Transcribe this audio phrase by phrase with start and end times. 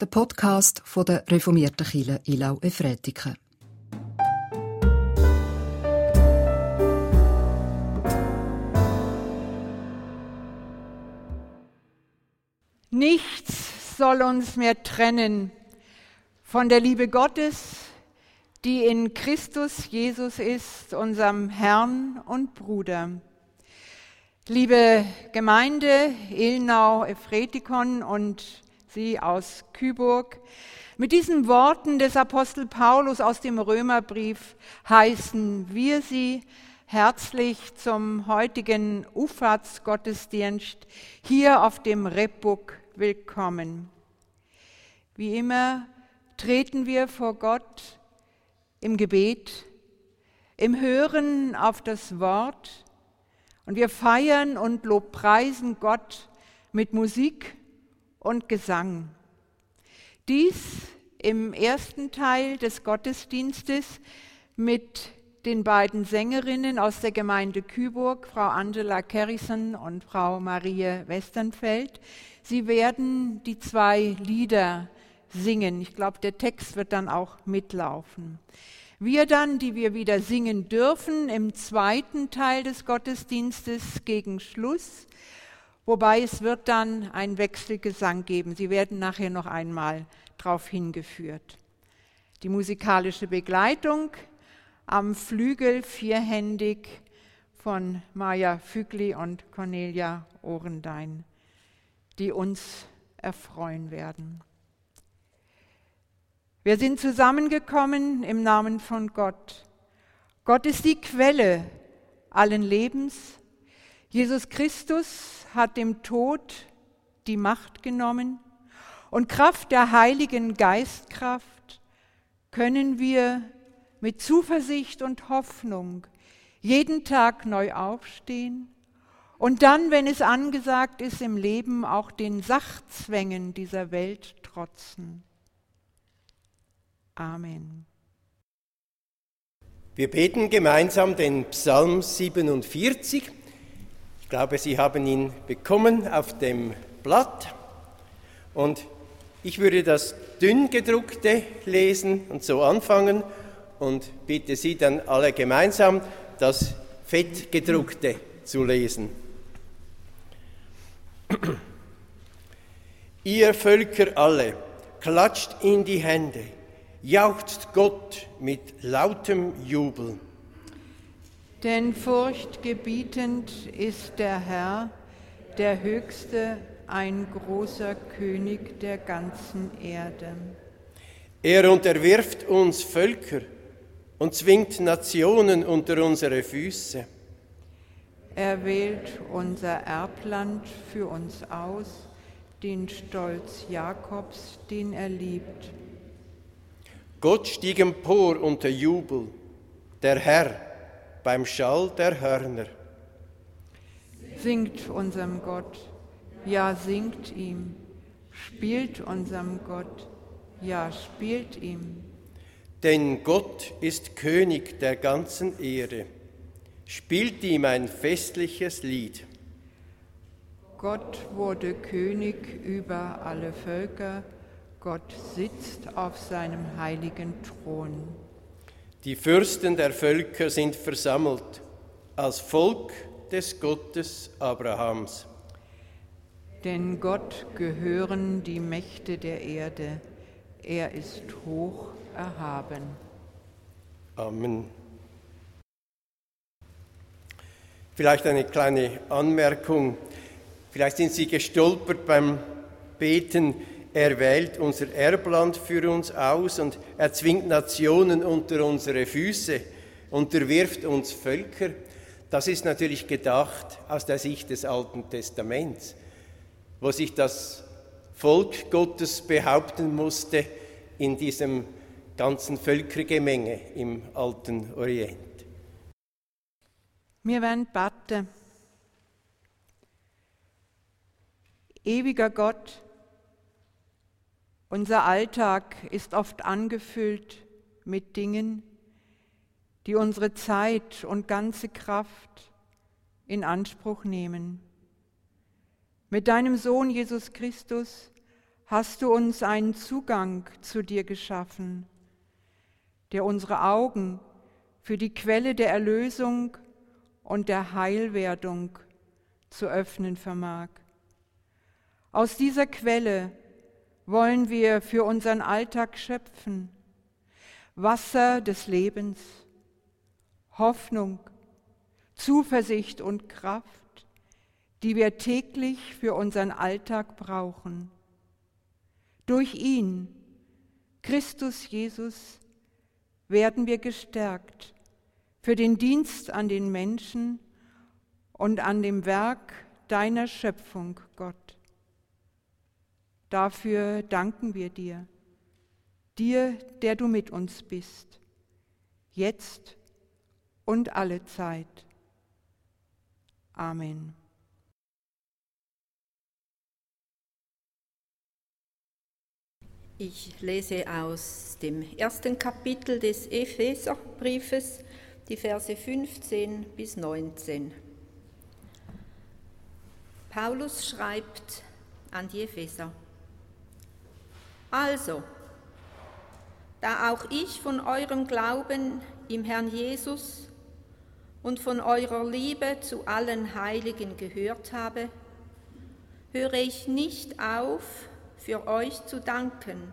[0.00, 3.36] der Podcast von der reformierten Kirche Ilau Efretiken.
[12.90, 15.52] Nichts soll uns mehr trennen
[16.42, 17.76] von der Liebe Gottes,
[18.64, 23.10] die in Christus Jesus ist, unserem Herrn und Bruder.
[24.48, 28.62] Liebe Gemeinde Ilnau Efretikon und
[28.92, 30.40] Sie aus Küburg,
[30.96, 34.56] mit diesen Worten des Apostel Paulus aus dem Römerbrief
[34.88, 36.42] heißen wir Sie
[36.86, 40.88] herzlich zum heutigen Ufahrtsgottesdienst
[41.22, 43.88] hier auf dem Rebbuck willkommen.
[45.14, 45.86] Wie immer
[46.36, 48.00] treten wir vor Gott
[48.80, 49.66] im Gebet,
[50.56, 52.84] im Hören auf das Wort
[53.66, 56.28] und wir feiern und lobpreisen Gott
[56.72, 57.56] mit Musik
[58.20, 59.08] und Gesang.
[60.28, 60.56] Dies
[61.18, 64.00] im ersten Teil des Gottesdienstes
[64.56, 65.10] mit
[65.44, 71.98] den beiden Sängerinnen aus der Gemeinde Küburg, Frau Angela Kerrison und Frau Marie Westernfeld.
[72.42, 74.88] Sie werden die zwei Lieder
[75.30, 75.80] singen.
[75.80, 78.38] Ich glaube, der Text wird dann auch mitlaufen.
[78.98, 85.06] Wir dann, die wir wieder singen dürfen, im zweiten Teil des Gottesdienstes gegen Schluss,
[85.86, 88.54] wobei es wird dann einen Wechselgesang geben.
[88.54, 90.06] Sie werden nachher noch einmal
[90.38, 91.58] darauf hingeführt.
[92.42, 94.10] Die musikalische Begleitung
[94.86, 96.88] am Flügel vierhändig
[97.62, 101.24] von Maja Fügli und Cornelia Ohrendein,
[102.18, 102.86] die uns
[103.18, 104.40] erfreuen werden.
[106.62, 109.64] Wir sind zusammengekommen im Namen von Gott.
[110.44, 111.64] Gott ist die Quelle
[112.30, 113.39] allen Lebens.
[114.10, 116.66] Jesus Christus hat dem Tod
[117.28, 118.40] die Macht genommen
[119.12, 121.80] und Kraft der Heiligen Geistkraft
[122.50, 123.40] können wir
[124.00, 126.08] mit Zuversicht und Hoffnung
[126.60, 128.74] jeden Tag neu aufstehen
[129.38, 135.22] und dann, wenn es angesagt ist im Leben, auch den Sachzwängen dieser Welt trotzen.
[137.14, 137.86] Amen.
[139.94, 143.39] Wir beten gemeinsam den Psalm 47.
[144.30, 147.52] Ich glaube, Sie haben ihn bekommen auf dem Blatt.
[148.54, 148.86] Und
[149.42, 153.24] ich würde das dünn gedruckte lesen und so anfangen
[153.80, 156.00] und bitte Sie dann alle gemeinsam,
[156.38, 159.08] das fett gedruckte zu lesen.
[163.24, 164.54] Ihr Völker alle,
[165.00, 166.44] klatscht in die Hände
[167.02, 170.20] jauchzt Gott mit lautem Jubel.
[171.62, 174.90] Denn furchtgebietend ist der Herr,
[175.58, 176.56] der Höchste,
[176.86, 180.32] ein großer König der ganzen Erde.
[181.42, 183.42] Er unterwirft uns Völker
[184.18, 187.06] und zwingt Nationen unter unsere Füße.
[188.34, 192.08] Er wählt unser Erbland für uns aus,
[192.62, 195.70] den Stolz Jakobs, den er liebt.
[197.20, 199.28] Gott stieg empor unter Jubel,
[200.02, 200.69] der Herr
[201.22, 202.66] beim Schall der Hörner.
[204.36, 205.78] Singt unserem Gott,
[206.46, 207.74] ja singt ihm,
[208.30, 210.08] spielt unserem Gott,
[210.60, 212.04] ja spielt ihm.
[212.82, 216.06] Denn Gott ist König der ganzen Erde,
[216.86, 219.26] spielt ihm ein festliches Lied.
[220.78, 224.22] Gott wurde König über alle Völker,
[224.80, 228.08] Gott sitzt auf seinem heiligen Thron.
[229.04, 231.62] Die Fürsten der Völker sind versammelt
[232.16, 232.92] als Volk
[233.32, 235.26] des Gottes Abrahams.
[236.64, 240.02] Denn Gott gehören die Mächte der Erde,
[240.62, 242.82] er ist hoch erhaben.
[244.16, 244.66] Amen.
[247.94, 249.96] Vielleicht eine kleine Anmerkung.
[250.70, 252.38] Vielleicht sind Sie gestolpert beim
[252.98, 253.54] Beten
[253.92, 259.60] er wählt unser Erbland für uns aus und er zwingt Nationen unter unsere Füße,
[260.10, 261.70] unterwirft uns Völker.
[262.30, 265.96] Das ist natürlich gedacht aus der Sicht des Alten Testaments,
[266.80, 267.64] wo sich das
[268.14, 270.44] Volk Gottes behaupten musste
[270.98, 271.64] in diesem
[272.16, 275.16] ganzen Völkergemenge im alten Orient.
[277.22, 278.28] Wir werden beten.
[281.82, 282.82] Ewiger Gott,
[284.70, 287.44] unser Alltag ist oft angefüllt
[287.84, 288.62] mit Dingen,
[289.86, 292.52] die unsere Zeit und ganze Kraft
[293.26, 294.60] in Anspruch nehmen.
[296.08, 298.12] Mit deinem Sohn Jesus Christus
[298.66, 301.86] hast du uns einen Zugang zu dir geschaffen,
[303.10, 304.20] der unsere Augen
[304.80, 306.56] für die Quelle der Erlösung
[307.24, 308.78] und der Heilwerdung
[309.50, 310.68] zu öffnen vermag.
[312.12, 313.32] Aus dieser Quelle
[314.10, 316.68] wollen wir für unseren Alltag schöpfen.
[317.76, 319.18] Wasser des Lebens,
[320.58, 321.20] Hoffnung,
[322.14, 324.06] Zuversicht und Kraft,
[324.82, 327.90] die wir täglich für unseren Alltag brauchen.
[329.26, 330.08] Durch ihn,
[331.02, 332.40] Christus Jesus,
[333.28, 334.74] werden wir gestärkt
[335.40, 337.38] für den Dienst an den Menschen
[338.32, 339.54] und an dem Werk
[339.88, 341.49] deiner Schöpfung, Gott.
[343.30, 345.06] Dafür danken wir dir,
[346.18, 348.20] dir, der du mit uns bist,
[349.12, 349.76] jetzt
[350.64, 351.86] und alle Zeit.
[353.52, 354.14] Amen.
[359.96, 364.80] Ich lese aus dem ersten Kapitel des Epheserbriefes
[365.28, 367.70] die Verse 15 bis 19.
[370.30, 371.62] Paulus schreibt
[372.10, 372.90] an die Epheser.
[374.70, 375.22] Also,
[376.80, 380.48] da auch ich von eurem Glauben im Herrn Jesus
[381.42, 385.08] und von eurer Liebe zu allen Heiligen gehört habe,
[386.32, 387.82] höre ich nicht auf,
[388.38, 389.92] für euch zu danken,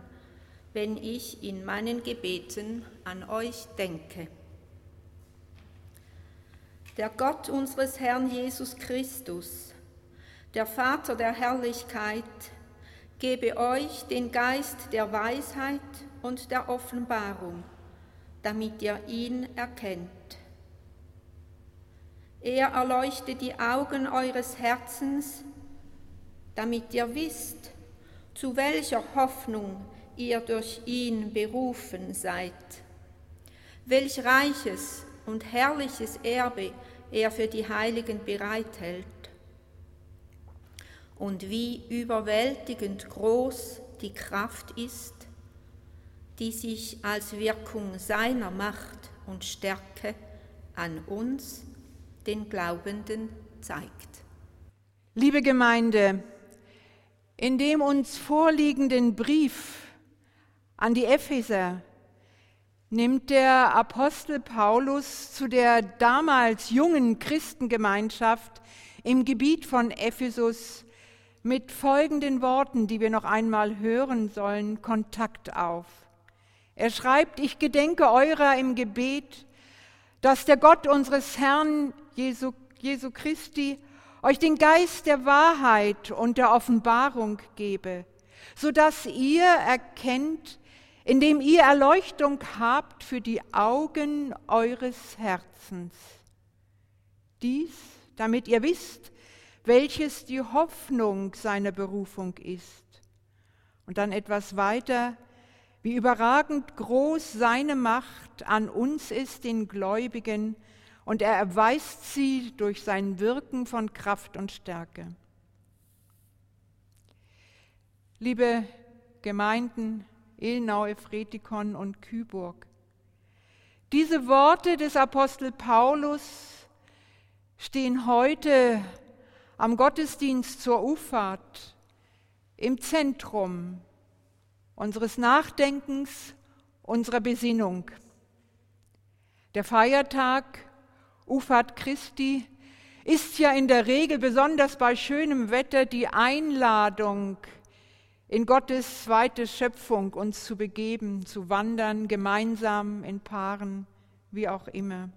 [0.72, 4.28] wenn ich in meinen Gebeten an euch denke.
[6.96, 9.74] Der Gott unseres Herrn Jesus Christus,
[10.54, 12.24] der Vater der Herrlichkeit,
[13.18, 15.80] gebe euch den Geist der Weisheit
[16.22, 17.64] und der Offenbarung,
[18.42, 20.08] damit ihr ihn erkennt.
[22.40, 25.42] Er erleuchte die Augen eures Herzens,
[26.54, 27.72] damit ihr wisst,
[28.34, 29.84] zu welcher Hoffnung
[30.16, 32.52] ihr durch ihn berufen seid,
[33.84, 36.70] welch reiches und herrliches Erbe
[37.10, 39.04] er für die Heiligen bereithält
[41.18, 45.14] und wie überwältigend groß die Kraft ist,
[46.38, 50.14] die sich als Wirkung seiner Macht und Stärke
[50.76, 51.64] an uns,
[52.26, 53.28] den Glaubenden,
[53.60, 54.22] zeigt.
[55.14, 56.22] Liebe Gemeinde,
[57.36, 59.86] in dem uns vorliegenden Brief
[60.76, 61.82] an die Epheser
[62.90, 68.62] nimmt der Apostel Paulus zu der damals jungen Christengemeinschaft
[69.02, 70.84] im Gebiet von Ephesus
[71.48, 75.86] mit folgenden Worten, die wir noch einmal hören sollen, Kontakt auf.
[76.76, 79.46] Er schreibt, ich gedenke eurer im Gebet,
[80.20, 83.78] dass der Gott unseres Herrn Jesu, Jesu Christi
[84.22, 88.04] euch den Geist der Wahrheit und der Offenbarung gebe,
[88.54, 90.58] sodass ihr erkennt,
[91.04, 95.94] indem ihr Erleuchtung habt für die Augen eures Herzens.
[97.40, 97.72] Dies,
[98.16, 99.12] damit ihr wisst,
[99.68, 103.02] welches die Hoffnung seiner Berufung ist.
[103.86, 105.16] Und dann etwas weiter,
[105.82, 110.56] wie überragend groß seine Macht an uns ist, den Gläubigen,
[111.04, 115.14] und er erweist sie durch sein Wirken von Kraft und Stärke.
[118.18, 118.64] Liebe
[119.22, 120.04] Gemeinden
[120.38, 122.66] Ilnau, Efretikon und Kyburg,
[123.92, 126.66] diese Worte des Apostel Paulus
[127.56, 128.82] stehen heute
[129.58, 131.74] am Gottesdienst zur Uffahrt
[132.56, 133.80] im Zentrum
[134.76, 136.34] unseres Nachdenkens,
[136.82, 137.90] unserer Besinnung.
[139.54, 140.60] Der Feiertag
[141.26, 142.46] Uffahrt Christi
[143.04, 147.36] ist ja in der Regel, besonders bei schönem Wetter, die Einladung,
[148.28, 153.86] in Gottes zweite Schöpfung uns zu begeben, zu wandern, gemeinsam, in Paaren,
[154.30, 155.08] wie auch immer.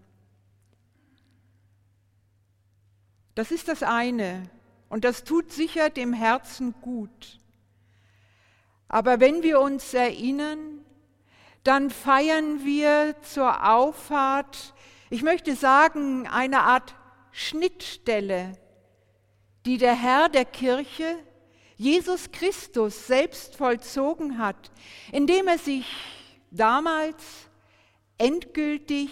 [3.36, 4.50] Das ist das eine
[4.90, 7.40] und das tut sicher dem Herzen gut.
[8.88, 10.84] Aber wenn wir uns erinnern,
[11.64, 14.74] dann feiern wir zur Auffahrt,
[15.10, 16.96] ich möchte sagen, eine Art
[17.32, 18.54] Schnittstelle,
[19.66, 21.18] die der Herr der Kirche,
[21.78, 24.72] Jesus Christus, selbst vollzogen hat,
[25.12, 25.86] indem er sich
[26.52, 27.48] damals
[28.18, 29.10] endgültig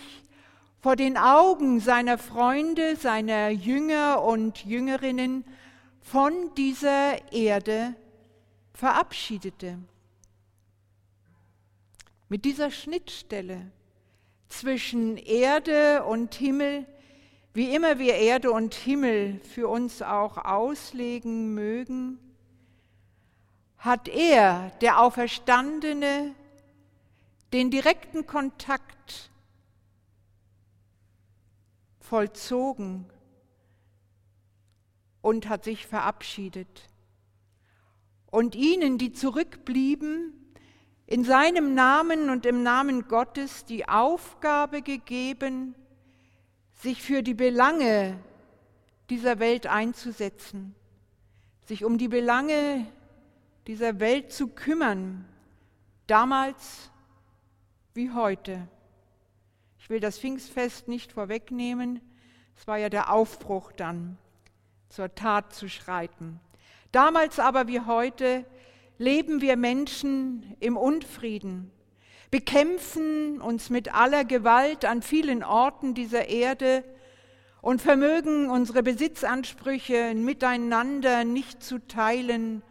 [0.81, 5.43] vor den Augen seiner Freunde, seiner Jünger und Jüngerinnen
[6.01, 7.95] von dieser Erde
[8.73, 9.77] verabschiedete.
[12.29, 13.71] Mit dieser Schnittstelle
[14.47, 16.85] zwischen Erde und Himmel,
[17.53, 22.19] wie immer wir Erde und Himmel für uns auch auslegen mögen,
[23.77, 26.33] hat er, der Auferstandene,
[27.53, 28.98] den direkten Kontakt
[32.09, 33.05] vollzogen
[35.21, 36.89] und hat sich verabschiedet.
[38.31, 40.33] Und ihnen, die zurückblieben,
[41.05, 45.75] in seinem Namen und im Namen Gottes die Aufgabe gegeben,
[46.73, 48.19] sich für die Belange
[49.09, 50.75] dieser Welt einzusetzen,
[51.65, 52.85] sich um die Belange
[53.67, 55.25] dieser Welt zu kümmern,
[56.07, 56.89] damals
[57.93, 58.67] wie heute.
[59.79, 62.01] Ich will das Pfingstfest nicht vorwegnehmen,
[62.55, 64.17] es war ja der Aufbruch dann,
[64.89, 66.39] zur Tat zu schreiten.
[66.91, 68.45] Damals aber wie heute
[68.97, 71.71] leben wir Menschen im Unfrieden,
[72.29, 76.83] bekämpfen uns mit aller Gewalt an vielen Orten dieser Erde
[77.61, 82.61] und vermögen unsere Besitzansprüche miteinander nicht zu teilen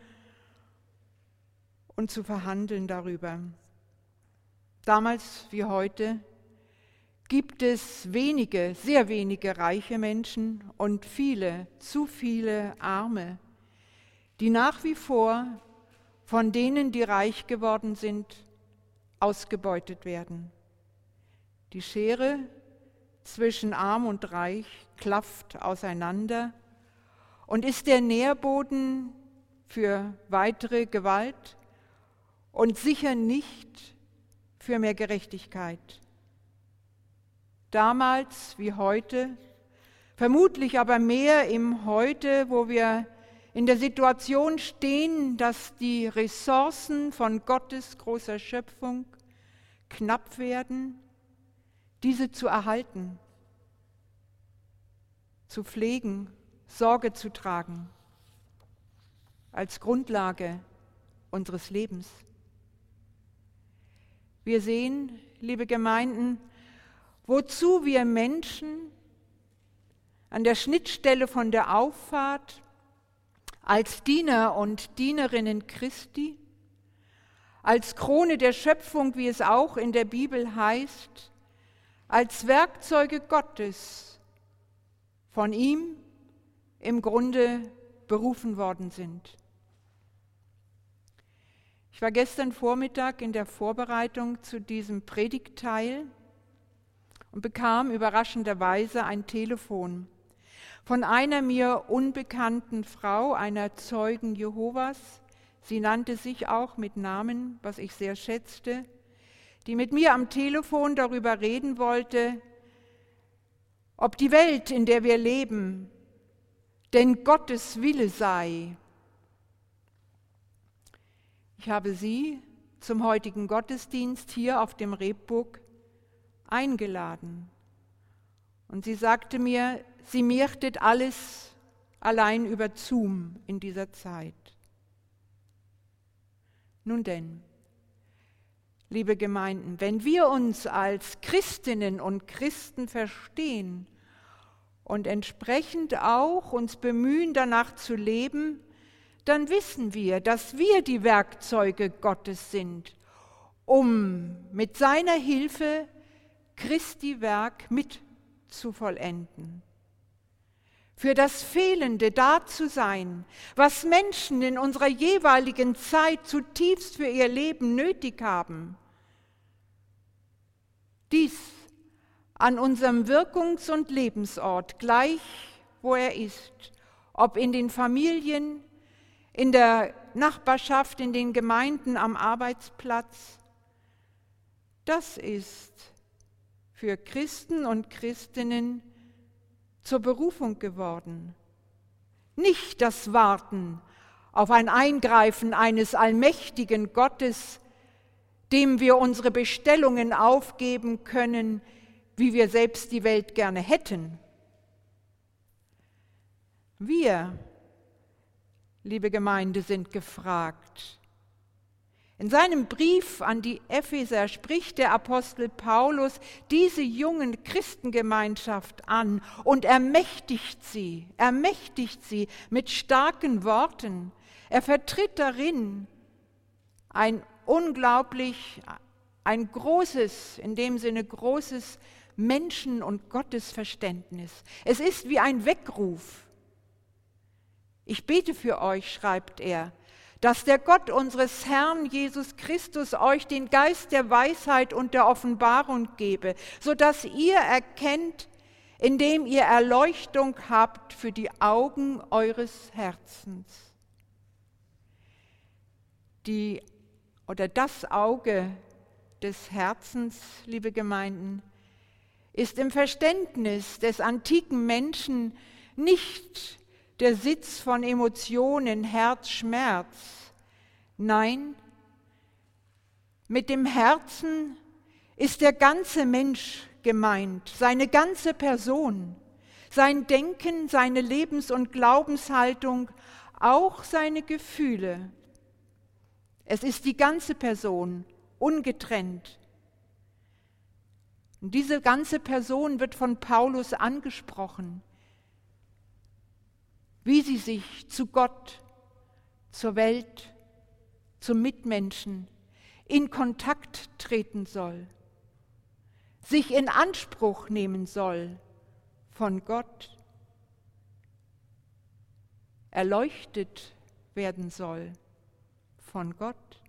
[1.97, 3.41] und zu verhandeln darüber.
[4.85, 6.21] Damals wie heute
[7.29, 13.39] gibt es wenige, sehr wenige reiche Menschen und viele, zu viele Arme,
[14.41, 15.47] die nach wie vor
[16.25, 18.47] von denen, die reich geworden sind,
[19.21, 20.51] ausgebeutet werden.
[21.73, 22.39] Die Schere
[23.25, 24.67] zwischen arm und reich
[24.97, 26.53] klafft auseinander
[27.47, 29.13] und ist der Nährboden
[29.67, 31.57] für weitere Gewalt
[32.53, 33.95] und sicher nicht
[34.59, 36.01] für mehr Gerechtigkeit.
[37.71, 39.37] Damals wie heute,
[40.17, 43.07] vermutlich aber mehr im Heute, wo wir
[43.53, 49.05] in der Situation stehen, dass die Ressourcen von Gottes großer Schöpfung
[49.91, 50.99] knapp werden,
[52.03, 53.19] diese zu erhalten,
[55.47, 56.31] zu pflegen,
[56.69, 57.91] Sorge zu tragen,
[59.53, 60.61] als Grundlage
[61.31, 62.09] unseres Lebens.
[64.45, 66.41] Wir sehen, liebe Gemeinden,
[67.29, 68.91] wozu wir Menschen
[70.31, 72.63] an der Schnittstelle von der Auffahrt
[73.63, 76.39] als Diener und Dienerinnen Christi,
[77.63, 81.31] als Krone der Schöpfung, wie es auch in der Bibel heißt,
[82.09, 84.19] als Werkzeuge Gottes
[85.31, 85.97] von ihm
[86.81, 87.61] im Grunde
[88.07, 89.37] berufen worden sind.
[91.93, 96.07] Ich war gestern Vormittag in der Vorbereitung zu diesem Predigtteil
[97.33, 100.09] und bekam überraschenderweise ein Telefon
[100.89, 105.21] von einer mir unbekannten Frau, einer Zeugen Jehovas.
[105.61, 108.87] Sie nannte sich auch mit Namen, was ich sehr schätzte,
[109.67, 112.41] die mit mir am Telefon darüber reden wollte,
[113.99, 115.91] ob die Welt, in der wir leben,
[116.95, 118.75] denn Gottes Wille sei.
[121.59, 122.41] Ich habe sie
[122.81, 125.61] zum heutigen Gottesdienst hier auf dem Rebburg
[126.49, 127.49] eingeladen.
[128.69, 131.55] Und sie sagte mir, sie mirchtet alles
[132.01, 134.35] allein über Zoom in dieser Zeit.
[136.85, 137.43] Nun denn,
[138.89, 143.87] liebe Gemeinden, wenn wir uns als Christinnen und Christen verstehen
[144.85, 148.61] und entsprechend auch uns bemühen, danach zu leben,
[149.27, 152.97] dann wissen wir, dass wir die Werkzeuge Gottes sind,
[153.67, 155.87] um mit seiner Hilfe
[156.59, 158.01] Christi Werk mit
[158.49, 159.63] zu vollenden.
[160.97, 163.25] Für das Fehlende da zu sein,
[163.55, 168.77] was Menschen in unserer jeweiligen Zeit zutiefst für ihr Leben nötig haben.
[171.13, 171.39] Dies
[172.35, 175.21] an unserem Wirkungs- und Lebensort, gleich
[175.83, 176.73] wo er ist,
[177.13, 178.63] ob in den Familien,
[179.33, 183.39] in der Nachbarschaft, in den Gemeinden, am Arbeitsplatz.
[184.85, 185.73] Das ist
[186.79, 188.83] für Christen und Christinnen
[189.83, 191.35] zur Berufung geworden.
[192.37, 193.81] Nicht das Warten
[194.31, 197.59] auf ein Eingreifen eines allmächtigen Gottes,
[198.53, 201.63] dem wir unsere Bestellungen aufgeben können,
[202.15, 204.17] wie wir selbst die Welt gerne hätten.
[206.79, 207.37] Wir,
[208.85, 211.01] liebe Gemeinde, sind gefragt,
[212.19, 216.19] in seinem Brief an die Epheser spricht der Apostel Paulus
[216.51, 224.11] diese jungen Christengemeinschaft an und ermächtigt sie, ermächtigt sie mit starken Worten.
[224.51, 225.87] Er vertritt darin
[226.89, 228.63] ein unglaublich,
[229.23, 231.79] ein großes, in dem Sinne großes
[232.17, 234.43] Menschen- und Gottesverständnis.
[234.65, 236.27] Es ist wie ein Weckruf.
[237.85, 239.71] Ich bete für euch, schreibt er,
[240.21, 245.89] dass der Gott unseres Herrn Jesus Christus euch den Geist der Weisheit und der Offenbarung
[245.97, 248.29] gebe, so dass ihr erkennt,
[248.81, 253.73] indem ihr Erleuchtung habt für die Augen eures Herzens.
[256.27, 256.63] Die
[257.27, 258.51] oder das Auge
[259.23, 261.43] des Herzens, liebe Gemeinden,
[262.33, 265.37] ist im Verständnis des antiken Menschen
[265.77, 266.59] nicht
[267.01, 270.33] der Sitz von Emotionen, Herz, Schmerz.
[270.97, 271.55] Nein,
[273.29, 274.57] mit dem Herzen
[275.17, 279.15] ist der ganze Mensch gemeint, seine ganze Person,
[279.71, 282.91] sein Denken, seine Lebens- und Glaubenshaltung,
[283.39, 285.11] auch seine Gefühle.
[286.47, 288.05] Es ist die ganze Person,
[288.39, 289.39] ungetrennt.
[291.41, 294.83] Und diese ganze Person wird von Paulus angesprochen
[297.09, 298.61] wie sie sich zu Gott,
[299.51, 300.31] zur Welt,
[301.21, 302.29] zum Mitmenschen
[302.85, 304.87] in Kontakt treten soll,
[306.21, 308.39] sich in Anspruch nehmen soll
[309.09, 309.99] von Gott,
[312.71, 313.75] erleuchtet
[314.13, 314.93] werden soll
[315.79, 316.61] von Gott.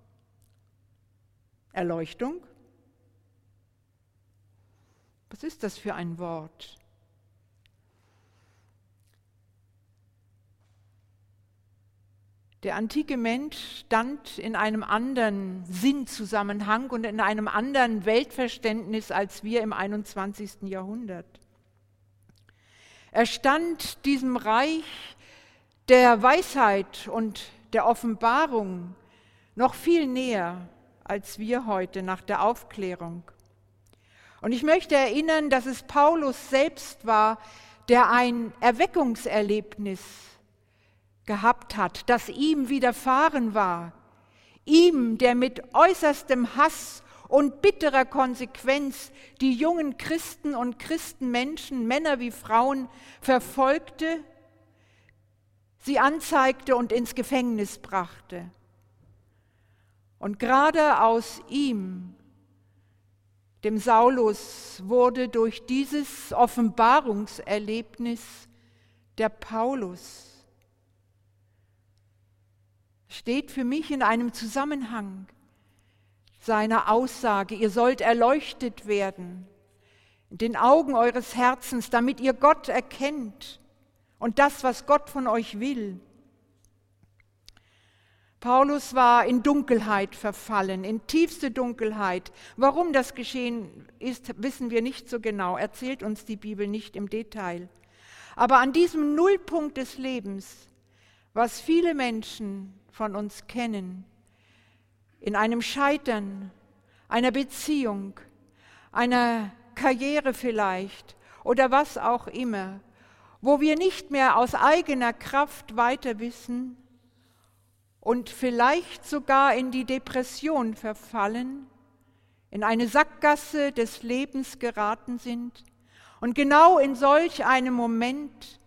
[1.73, 2.41] Erleuchtung?
[5.31, 6.78] Was ist das für ein Wort?
[12.63, 19.61] Der antike Mensch stand in einem anderen Sinnzusammenhang und in einem anderen Weltverständnis als wir
[19.61, 20.63] im 21.
[20.63, 21.25] Jahrhundert.
[23.11, 24.83] Er stand diesem Reich
[25.87, 28.93] der Weisheit und der Offenbarung
[29.55, 30.67] noch viel näher
[31.05, 33.23] als wir heute nach der Aufklärung.
[34.41, 37.39] Und ich möchte erinnern, dass es Paulus selbst war,
[37.87, 40.28] der ein Erweckungserlebnis
[41.29, 43.93] gehabt hat, das ihm widerfahren war.
[44.65, 52.31] Ihm, der mit äußerstem Hass und bitterer Konsequenz die jungen Christen und Christenmenschen, Männer wie
[52.31, 52.89] Frauen,
[53.21, 54.23] verfolgte,
[55.77, 58.49] sie anzeigte und ins Gefängnis brachte.
[60.17, 62.15] Und gerade aus ihm,
[63.63, 68.19] dem Saulus, wurde durch dieses Offenbarungserlebnis
[69.19, 70.28] der Paulus
[73.09, 75.27] steht für mich in einem Zusammenhang
[76.39, 79.45] seiner Aussage, ihr sollt erleuchtet werden
[80.29, 83.59] in den Augen eures Herzens, damit ihr Gott erkennt
[84.19, 85.99] und das, was Gott von euch will.
[88.39, 92.31] Paulus war in Dunkelheit verfallen, in tiefste Dunkelheit.
[92.55, 97.09] Warum das geschehen ist, wissen wir nicht so genau, erzählt uns die Bibel nicht im
[97.09, 97.67] Detail.
[98.37, 100.55] Aber an diesem Nullpunkt des Lebens,
[101.33, 104.03] was viele Menschen von uns kennen.
[105.21, 106.51] In einem Scheitern,
[107.07, 108.19] einer Beziehung,
[108.91, 112.81] einer Karriere vielleicht oder was auch immer,
[113.39, 116.75] wo wir nicht mehr aus eigener Kraft weiter wissen
[118.01, 121.67] und vielleicht sogar in die Depression verfallen,
[122.51, 125.63] in eine Sackgasse des Lebens geraten sind.
[126.19, 128.58] Und genau in solch einem Moment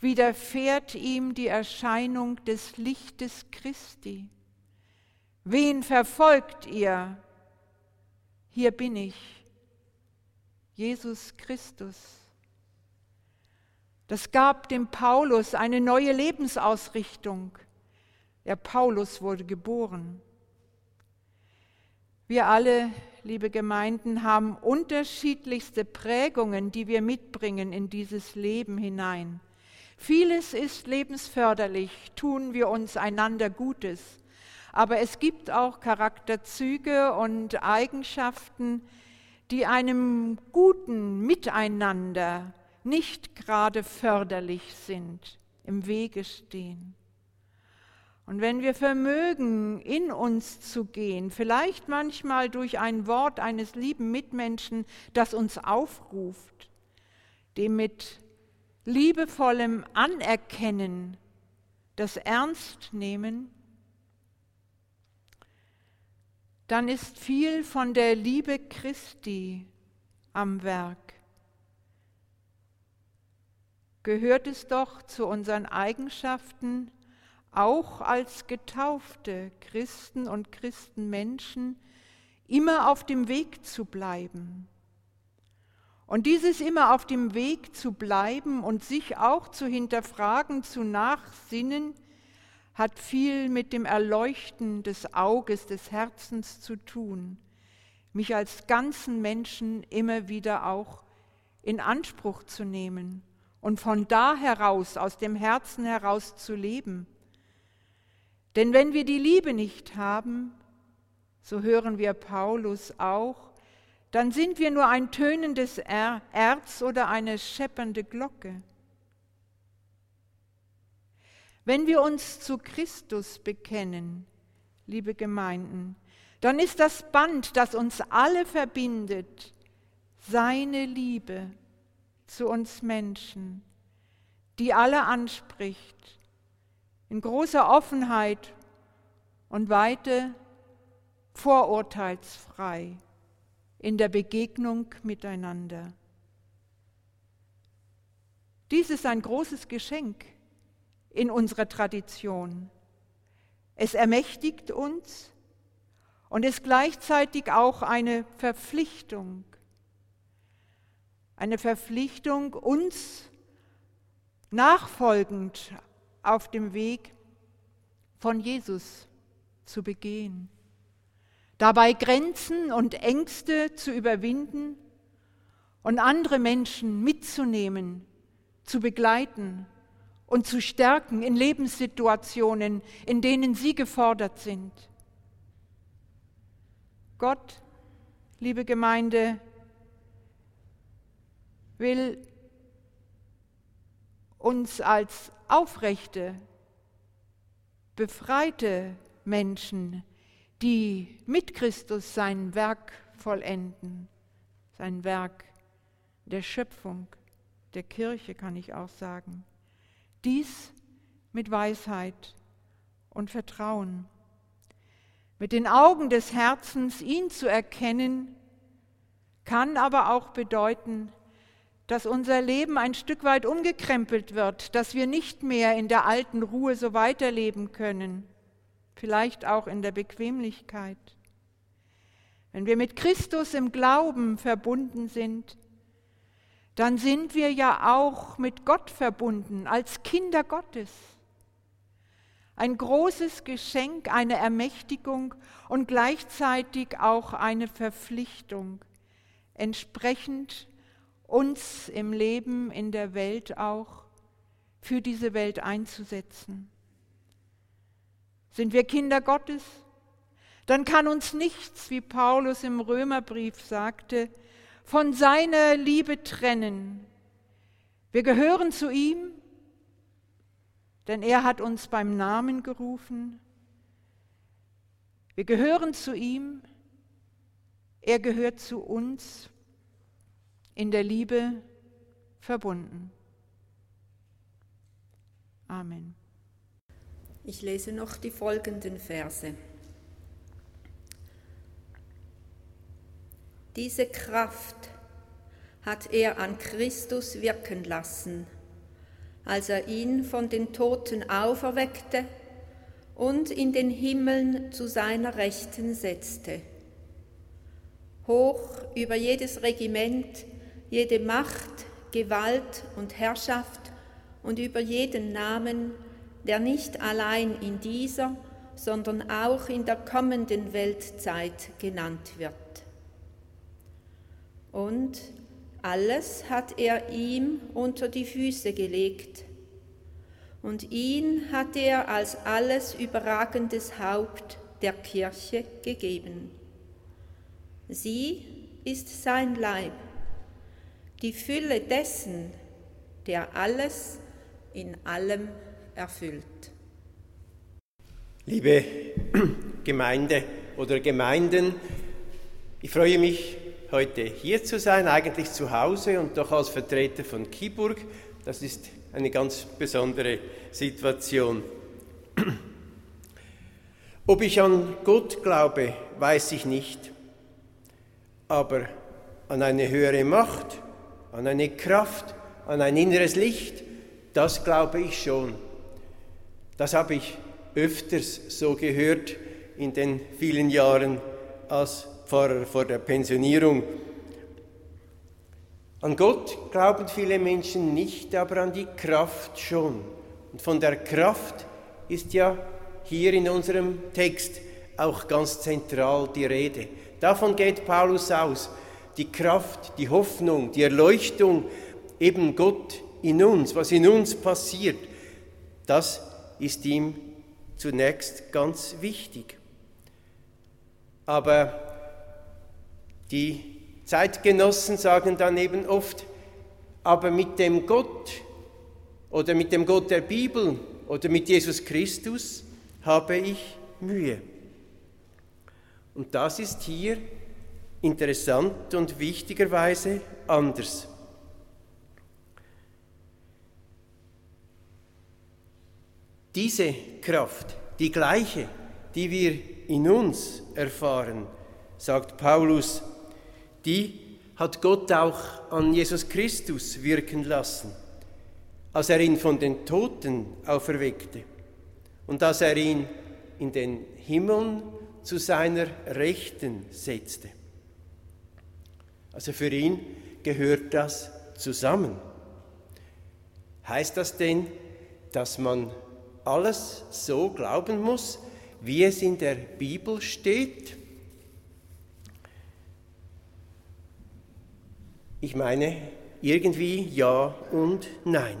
[0.00, 4.28] widerfährt ihm die Erscheinung des Lichtes Christi.
[5.44, 7.16] Wen verfolgt ihr?
[8.50, 9.16] Hier bin ich,
[10.74, 12.18] Jesus Christus.
[14.08, 17.58] Das gab dem Paulus eine neue Lebensausrichtung.
[18.44, 20.20] Der Paulus wurde geboren.
[22.26, 22.90] Wir alle,
[23.22, 29.40] liebe Gemeinden, haben unterschiedlichste Prägungen, die wir mitbringen in dieses Leben hinein.
[30.00, 34.00] Vieles ist lebensförderlich, tun wir uns einander Gutes.
[34.72, 38.80] Aber es gibt auch Charakterzüge und Eigenschaften,
[39.50, 46.94] die einem guten Miteinander nicht gerade förderlich sind, im Wege stehen.
[48.24, 54.10] Und wenn wir vermögen, in uns zu gehen, vielleicht manchmal durch ein Wort eines lieben
[54.10, 56.70] Mitmenschen, das uns aufruft,
[57.56, 58.20] dem mit
[58.88, 61.18] liebevollem Anerkennen,
[61.96, 63.50] das Ernstnehmen,
[66.68, 69.66] dann ist viel von der Liebe Christi
[70.32, 71.14] am Werk.
[74.04, 76.90] Gehört es doch zu unseren Eigenschaften,
[77.50, 81.78] auch als getaufte Christen und Christenmenschen,
[82.46, 84.66] immer auf dem Weg zu bleiben
[86.08, 91.94] und dieses immer auf dem Weg zu bleiben und sich auch zu hinterfragen, zu nachsinnen,
[92.72, 97.36] hat viel mit dem Erleuchten des Auges, des Herzens zu tun,
[98.14, 101.02] mich als ganzen Menschen immer wieder auch
[101.60, 103.22] in Anspruch zu nehmen
[103.60, 107.06] und von da heraus, aus dem Herzen heraus zu leben.
[108.56, 110.54] Denn wenn wir die Liebe nicht haben,
[111.42, 113.47] so hören wir Paulus auch,
[114.10, 118.62] dann sind wir nur ein tönendes Erz oder eine scheppernde Glocke.
[121.64, 124.26] Wenn wir uns zu Christus bekennen,
[124.86, 125.96] liebe Gemeinden,
[126.40, 129.52] dann ist das Band, das uns alle verbindet,
[130.30, 131.50] seine Liebe
[132.26, 133.62] zu uns Menschen,
[134.58, 136.18] die alle anspricht,
[137.10, 138.54] in großer Offenheit
[139.50, 140.34] und Weite
[141.34, 142.96] vorurteilsfrei
[143.78, 145.92] in der Begegnung miteinander.
[148.70, 150.24] Dies ist ein großes Geschenk
[151.10, 152.70] in unserer Tradition.
[153.76, 155.30] Es ermächtigt uns
[156.28, 159.44] und ist gleichzeitig auch eine Verpflichtung.
[161.36, 163.30] Eine Verpflichtung, uns
[164.50, 165.72] nachfolgend
[166.22, 167.14] auf dem Weg
[168.18, 169.06] von Jesus
[169.64, 170.50] zu begehen
[171.58, 174.76] dabei Grenzen und Ängste zu überwinden
[175.82, 178.06] und andere Menschen mitzunehmen,
[178.62, 179.66] zu begleiten
[180.26, 184.72] und zu stärken in Lebenssituationen, in denen sie gefordert sind.
[187.18, 187.60] Gott,
[188.38, 189.40] liebe Gemeinde,
[191.78, 192.22] will
[194.38, 196.34] uns als aufrechte,
[197.96, 198.94] befreite
[199.24, 200.04] Menschen
[200.62, 204.08] die mit Christus sein Werk vollenden,
[204.76, 205.44] sein Werk
[206.26, 207.06] der Schöpfung,
[207.74, 209.44] der Kirche kann ich auch sagen.
[210.24, 210.72] Dies
[211.32, 212.34] mit Weisheit
[213.10, 214.06] und Vertrauen.
[215.38, 218.34] Mit den Augen des Herzens ihn zu erkennen,
[219.44, 221.12] kann aber auch bedeuten,
[221.86, 226.42] dass unser Leben ein Stück weit umgekrempelt wird, dass wir nicht mehr in der alten
[226.42, 228.28] Ruhe so weiterleben können
[228.98, 230.98] vielleicht auch in der Bequemlichkeit.
[232.52, 235.56] Wenn wir mit Christus im Glauben verbunden sind,
[236.74, 240.90] dann sind wir ja auch mit Gott verbunden als Kinder Gottes.
[242.56, 245.34] Ein großes Geschenk, eine Ermächtigung
[245.68, 248.84] und gleichzeitig auch eine Verpflichtung,
[249.54, 250.68] entsprechend
[251.24, 254.04] uns im Leben in der Welt auch
[254.80, 256.70] für diese Welt einzusetzen.
[258.50, 259.62] Sind wir Kinder Gottes?
[260.66, 264.28] Dann kann uns nichts, wie Paulus im Römerbrief sagte,
[264.84, 267.06] von seiner Liebe trennen.
[268.12, 269.32] Wir gehören zu ihm,
[271.06, 273.40] denn er hat uns beim Namen gerufen.
[275.34, 276.62] Wir gehören zu ihm,
[278.00, 279.50] er gehört zu uns,
[280.74, 281.62] in der Liebe
[282.40, 283.10] verbunden.
[285.66, 286.14] Amen.
[287.48, 289.54] Ich lese noch die folgenden Verse.
[293.74, 294.76] Diese Kraft
[295.80, 298.46] hat er an Christus wirken lassen,
[299.46, 302.26] als er ihn von den Toten auferweckte
[303.14, 306.60] und in den Himmeln zu seiner Rechten setzte.
[308.26, 308.60] Hoch
[308.94, 310.44] über jedes Regiment,
[310.90, 313.80] jede Macht, Gewalt und Herrschaft
[314.42, 315.92] und über jeden Namen,
[316.48, 318.34] der nicht allein in dieser,
[318.74, 322.54] sondern auch in der kommenden Weltzeit genannt wird.
[324.72, 325.20] Und
[325.82, 329.44] alles hat er ihm unter die Füße gelegt,
[330.60, 336.50] und ihn hat er als alles überragendes Haupt der Kirche gegeben.
[337.88, 338.44] Sie
[338.84, 339.92] ist sein Leib,
[341.22, 342.52] die Fülle dessen,
[343.26, 344.18] der alles
[344.72, 345.48] in allem
[345.98, 346.44] erfüllt.
[348.46, 348.84] Liebe
[349.84, 350.44] Gemeinde
[350.76, 351.74] oder Gemeinden,
[352.80, 353.56] ich freue mich,
[353.90, 358.00] heute hier zu sein, eigentlich zu Hause und doch als Vertreter von Kiburg.
[358.44, 360.38] Das ist eine ganz besondere
[360.70, 361.64] Situation.
[364.26, 367.10] Ob ich an Gott glaube, weiß ich nicht,
[368.46, 368.88] aber
[369.48, 370.78] an eine höhere Macht,
[371.32, 372.34] an eine Kraft,
[372.66, 373.82] an ein inneres Licht,
[374.32, 375.67] das glaube ich schon.
[376.78, 377.36] Das habe ich
[377.74, 379.34] öfters so gehört
[379.76, 381.20] in den vielen Jahren
[381.68, 383.82] als Pfarrer vor der Pensionierung.
[386.00, 390.04] An Gott glauben viele Menschen nicht, aber an die Kraft schon.
[390.52, 391.66] Und von der Kraft
[392.08, 392.56] ist ja
[393.02, 394.60] hier in unserem Text
[394.96, 396.86] auch ganz zentral die Rede.
[397.18, 398.70] Davon geht Paulus aus.
[399.16, 401.64] Die Kraft, die Hoffnung, die Erleuchtung,
[402.20, 404.98] eben Gott in uns, was in uns passiert,
[405.84, 406.20] das
[406.58, 407.14] ist ihm
[407.76, 409.56] zunächst ganz wichtig.
[411.26, 411.72] Aber
[413.30, 416.24] die Zeitgenossen sagen dann eben oft,
[417.04, 418.32] aber mit dem Gott
[419.30, 422.64] oder mit dem Gott der Bibel oder mit Jesus Christus
[423.02, 424.40] habe ich Mühe.
[426.14, 427.18] Und das ist hier
[428.00, 431.06] interessant und wichtigerweise anders.
[436.58, 438.68] Diese Kraft, die gleiche,
[439.14, 441.46] die wir in uns erfahren,
[441.98, 443.00] sagt Paulus,
[443.84, 444.18] die
[444.56, 447.94] hat Gott auch an Jesus Christus wirken lassen,
[448.92, 451.44] als er ihn von den Toten auferweckte
[452.26, 453.06] und als er ihn
[453.60, 454.82] in den Himmeln
[455.22, 457.50] zu seiner Rechten setzte.
[459.32, 460.00] Also für ihn
[460.42, 462.16] gehört das zusammen.
[463.86, 464.66] Heißt das denn,
[465.30, 465.92] dass man
[466.48, 468.38] alles so glauben muss,
[468.80, 470.96] wie es in der Bibel steht?
[475.40, 475.96] Ich meine,
[476.40, 478.56] irgendwie ja und nein.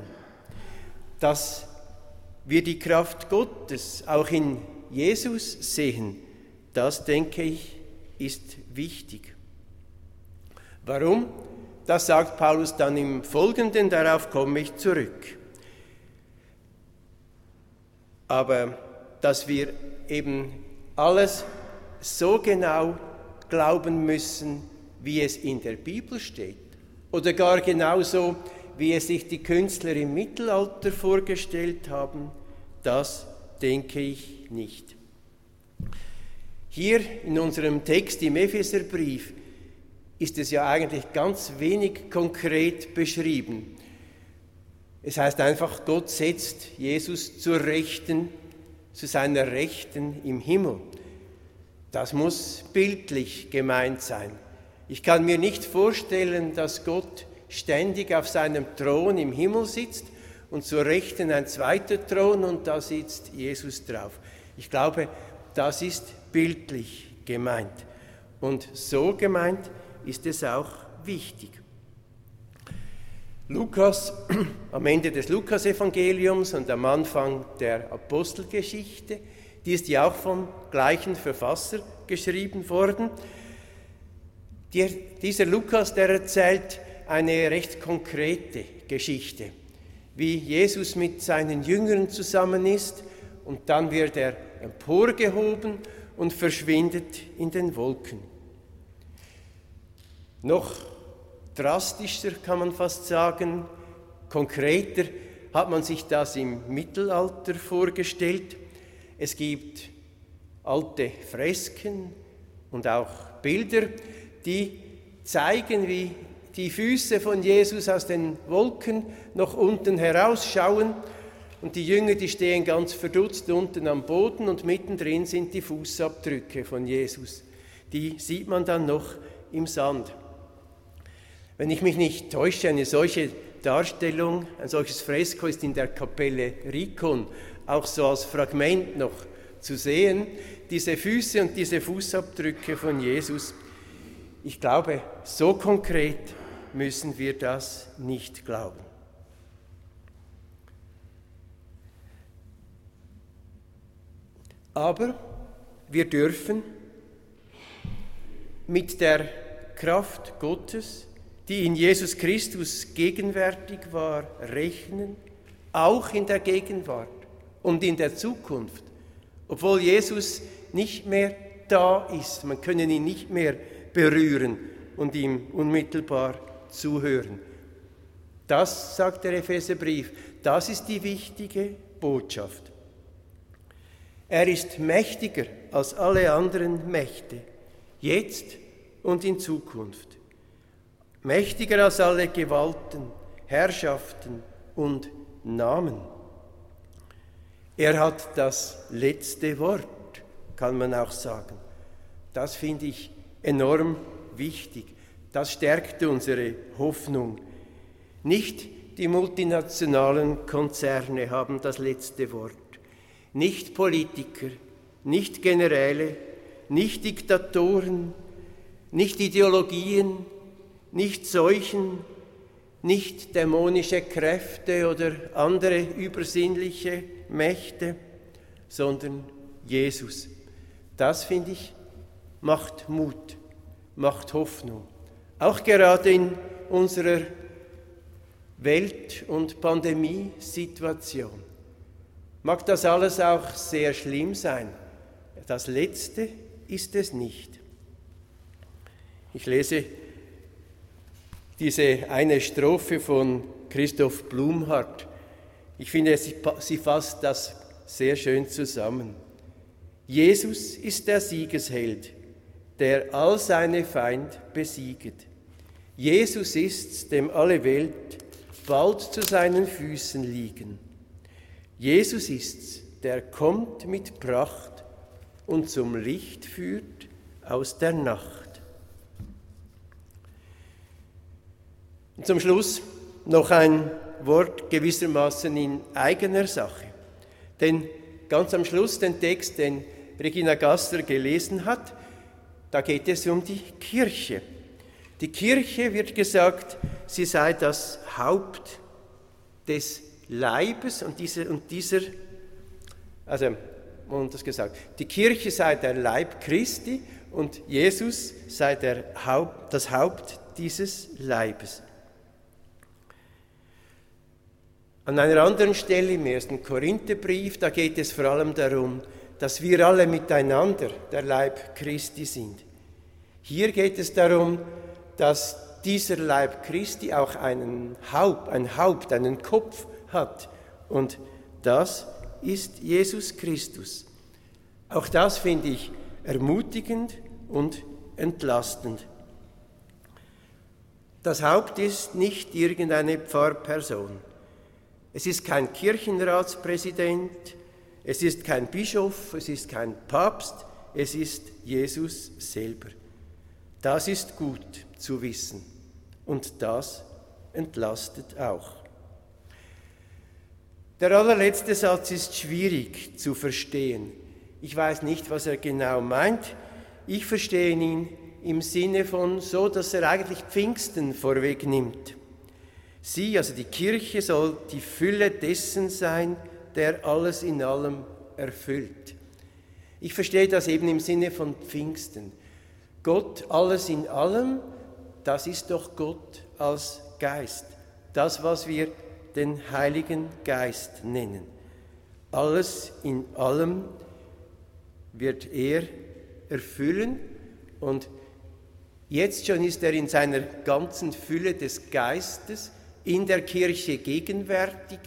[1.18, 1.66] Dass
[2.44, 4.58] wir die Kraft Gottes auch in
[4.90, 6.16] Jesus sehen,
[6.74, 7.76] das denke ich,
[8.18, 9.34] ist wichtig.
[10.84, 11.26] Warum?
[11.86, 15.37] Das sagt Paulus dann im Folgenden, darauf komme ich zurück.
[18.28, 18.78] Aber
[19.20, 19.72] dass wir
[20.08, 20.64] eben
[20.96, 21.44] alles
[22.00, 22.96] so genau
[23.48, 24.62] glauben müssen,
[25.02, 26.56] wie es in der Bibel steht,
[27.10, 28.36] oder gar genauso,
[28.76, 32.30] wie es sich die Künstler im Mittelalter vorgestellt haben,
[32.82, 33.26] das
[33.60, 34.94] denke ich nicht.
[36.68, 39.32] Hier in unserem Text im Epheserbrief
[40.18, 43.74] ist es ja eigentlich ganz wenig konkret beschrieben.
[45.02, 48.28] Es heißt einfach, Gott setzt Jesus zur Rechten,
[48.92, 50.80] zu seiner Rechten im Himmel.
[51.92, 54.32] Das muss bildlich gemeint sein.
[54.88, 60.06] Ich kann mir nicht vorstellen, dass Gott ständig auf seinem Thron im Himmel sitzt
[60.50, 64.18] und zur Rechten ein zweiter Thron und da sitzt Jesus drauf.
[64.56, 65.08] Ich glaube,
[65.54, 67.86] das ist bildlich gemeint.
[68.40, 69.70] Und so gemeint
[70.04, 70.70] ist es auch
[71.04, 71.50] wichtig.
[73.50, 74.12] Lukas,
[74.72, 79.20] am Ende des Lukasevangeliums und am Anfang der Apostelgeschichte,
[79.64, 83.08] die ist ja auch vom gleichen Verfasser geschrieben worden,
[84.74, 84.90] der,
[85.22, 89.46] dieser Lukas, der erzählt eine recht konkrete Geschichte,
[90.14, 93.02] wie Jesus mit seinen Jüngern zusammen ist
[93.46, 95.78] und dann wird er emporgehoben
[96.18, 98.18] und verschwindet in den Wolken.
[100.42, 100.97] Noch
[101.58, 103.64] drastischer kann man fast sagen,
[104.28, 105.04] konkreter
[105.52, 108.56] hat man sich das im Mittelalter vorgestellt.
[109.18, 109.88] Es gibt
[110.62, 112.12] alte Fresken
[112.70, 113.08] und auch
[113.42, 113.88] Bilder,
[114.44, 114.78] die
[115.24, 116.12] zeigen, wie
[116.54, 120.94] die Füße von Jesus aus den Wolken noch unten herausschauen
[121.60, 126.64] und die Jünger, die stehen ganz verdutzt unten am Boden und mittendrin sind die Fußabdrücke
[126.64, 127.42] von Jesus.
[127.92, 129.14] Die sieht man dann noch
[129.50, 130.12] im Sand.
[131.58, 133.30] Wenn ich mich nicht täusche, eine solche
[133.62, 137.26] Darstellung, ein solches Fresko ist in der Kapelle Rikon
[137.66, 139.12] auch so als Fragment noch
[139.60, 140.26] zu sehen.
[140.70, 143.52] Diese Füße und diese Fußabdrücke von Jesus
[144.44, 146.34] ich glaube, so konkret
[146.72, 148.80] müssen wir das nicht glauben.
[154.74, 155.18] Aber
[155.88, 156.62] wir dürfen
[158.66, 159.28] mit der
[159.74, 161.06] Kraft Gottes,
[161.48, 165.16] die in Jesus Christus gegenwärtig war, rechnen,
[165.72, 167.08] auch in der Gegenwart
[167.62, 168.84] und in der Zukunft,
[169.48, 171.34] obwohl Jesus nicht mehr
[171.68, 172.44] da ist.
[172.44, 173.56] Man können ihn nicht mehr
[173.92, 174.58] berühren
[174.96, 177.40] und ihm unmittelbar zuhören.
[178.46, 180.10] Das, sagt der Epheserbrief,
[180.42, 182.72] das ist die wichtige Botschaft.
[184.28, 187.40] Er ist mächtiger als alle anderen Mächte,
[188.00, 188.56] jetzt
[189.02, 190.17] und in Zukunft.
[191.22, 193.10] Mächtiger als alle Gewalten,
[193.46, 194.42] Herrschaften
[194.76, 195.10] und
[195.44, 196.00] Namen.
[197.76, 199.86] Er hat das letzte Wort,
[200.56, 201.56] kann man auch sagen.
[202.32, 203.10] Das finde ich
[203.42, 203.96] enorm
[204.36, 204.86] wichtig.
[205.32, 207.38] Das stärkt unsere Hoffnung.
[208.22, 212.68] Nicht die multinationalen Konzerne haben das letzte Wort.
[213.32, 214.48] nicht Politiker,
[215.04, 216.16] nicht Generäle,
[216.68, 218.12] nicht Diktatoren,
[218.90, 220.26] nicht Ideologien,
[220.92, 221.98] nicht Seuchen,
[222.82, 227.96] nicht dämonische Kräfte oder andere übersinnliche Mächte,
[228.68, 229.24] sondern
[229.66, 230.28] Jesus.
[230.96, 231.72] Das finde ich
[232.40, 233.36] macht Mut,
[233.96, 234.86] macht Hoffnung.
[235.38, 236.32] Auch gerade in
[236.68, 237.22] unserer
[238.58, 241.42] Welt- und Pandemiesituation
[242.42, 244.68] mag das alles auch sehr schlimm sein.
[245.46, 246.28] Das Letzte
[246.66, 247.58] ist es nicht.
[249.34, 249.84] Ich lese
[251.58, 255.06] diese eine Strophe von Christoph Blumhardt.
[255.78, 259.14] Ich finde, sie fasst das sehr schön zusammen.
[260.06, 262.12] Jesus ist der Siegesheld,
[262.78, 265.26] der all seine Feind besieget.
[265.96, 268.18] Jesus ist's, dem alle Welt
[268.66, 270.78] bald zu seinen Füßen liegen.
[271.78, 274.84] Jesus ist's, der kommt mit Pracht
[275.46, 277.08] und zum Licht führt
[277.44, 278.47] aus der Nacht.
[282.18, 282.82] Und zum Schluss
[283.24, 283.90] noch ein
[284.22, 286.86] Wort gewissermaßen in eigener Sache.
[287.60, 287.88] Denn
[288.28, 289.84] ganz am Schluss den Text, den
[290.18, 291.94] Regina Gasser gelesen hat,
[292.70, 294.42] da geht es um die Kirche.
[295.20, 296.76] Die Kirche wird gesagt,
[297.06, 298.78] sie sei das Haupt
[299.66, 302.00] des Leibes und dieser, und dieser
[303.24, 303.54] also,
[304.08, 309.90] und das gesagt, die Kirche sei der Leib Christi und Jesus sei der Haupt, das
[309.90, 311.82] Haupt dieses Leibes.
[315.08, 319.00] An einer anderen Stelle im ersten Korintherbrief, da geht es vor allem darum,
[319.38, 322.58] dass wir alle miteinander der Leib Christi sind.
[323.40, 324.58] Hier geht es darum,
[325.16, 330.50] dass dieser Leib Christi auch einen Haupt, ein Haupt, einen Kopf hat.
[330.90, 331.18] Und
[331.62, 332.06] das
[332.42, 334.04] ist Jesus Christus.
[334.90, 335.90] Auch das finde ich
[336.22, 337.16] ermutigend
[337.48, 337.82] und
[338.18, 339.06] entlastend.
[341.22, 344.27] Das Haupt ist nicht irgendeine Pfarrperson.
[345.12, 347.56] Es ist kein Kirchenratspräsident,
[348.04, 350.54] es ist kein Bischof, es ist kein Papst,
[350.94, 352.88] es ist Jesus selber.
[353.80, 355.64] Das ist gut zu wissen
[356.26, 357.02] und das
[357.52, 358.76] entlastet auch.
[361.00, 364.12] Der allerletzte Satz ist schwierig zu verstehen.
[364.60, 366.56] Ich weiß nicht, was er genau meint.
[367.06, 368.08] Ich verstehe ihn
[368.42, 372.17] im Sinne von so, dass er eigentlich Pfingsten vorwegnimmt.
[373.02, 376.36] Sie, also die Kirche, soll die Fülle dessen sein,
[376.74, 378.04] der alles in allem
[378.36, 379.14] erfüllt.
[380.00, 382.32] Ich verstehe das eben im Sinne von Pfingsten.
[383.02, 384.60] Gott alles in allem,
[385.24, 387.66] das ist doch Gott als Geist.
[388.12, 388.88] Das, was wir
[389.34, 391.42] den Heiligen Geist nennen.
[392.30, 393.84] Alles in allem
[395.12, 395.84] wird er
[396.48, 397.18] erfüllen
[397.80, 398.08] und
[399.08, 402.72] jetzt schon ist er in seiner ganzen Fülle des Geistes
[403.08, 404.98] in der Kirche gegenwärtig,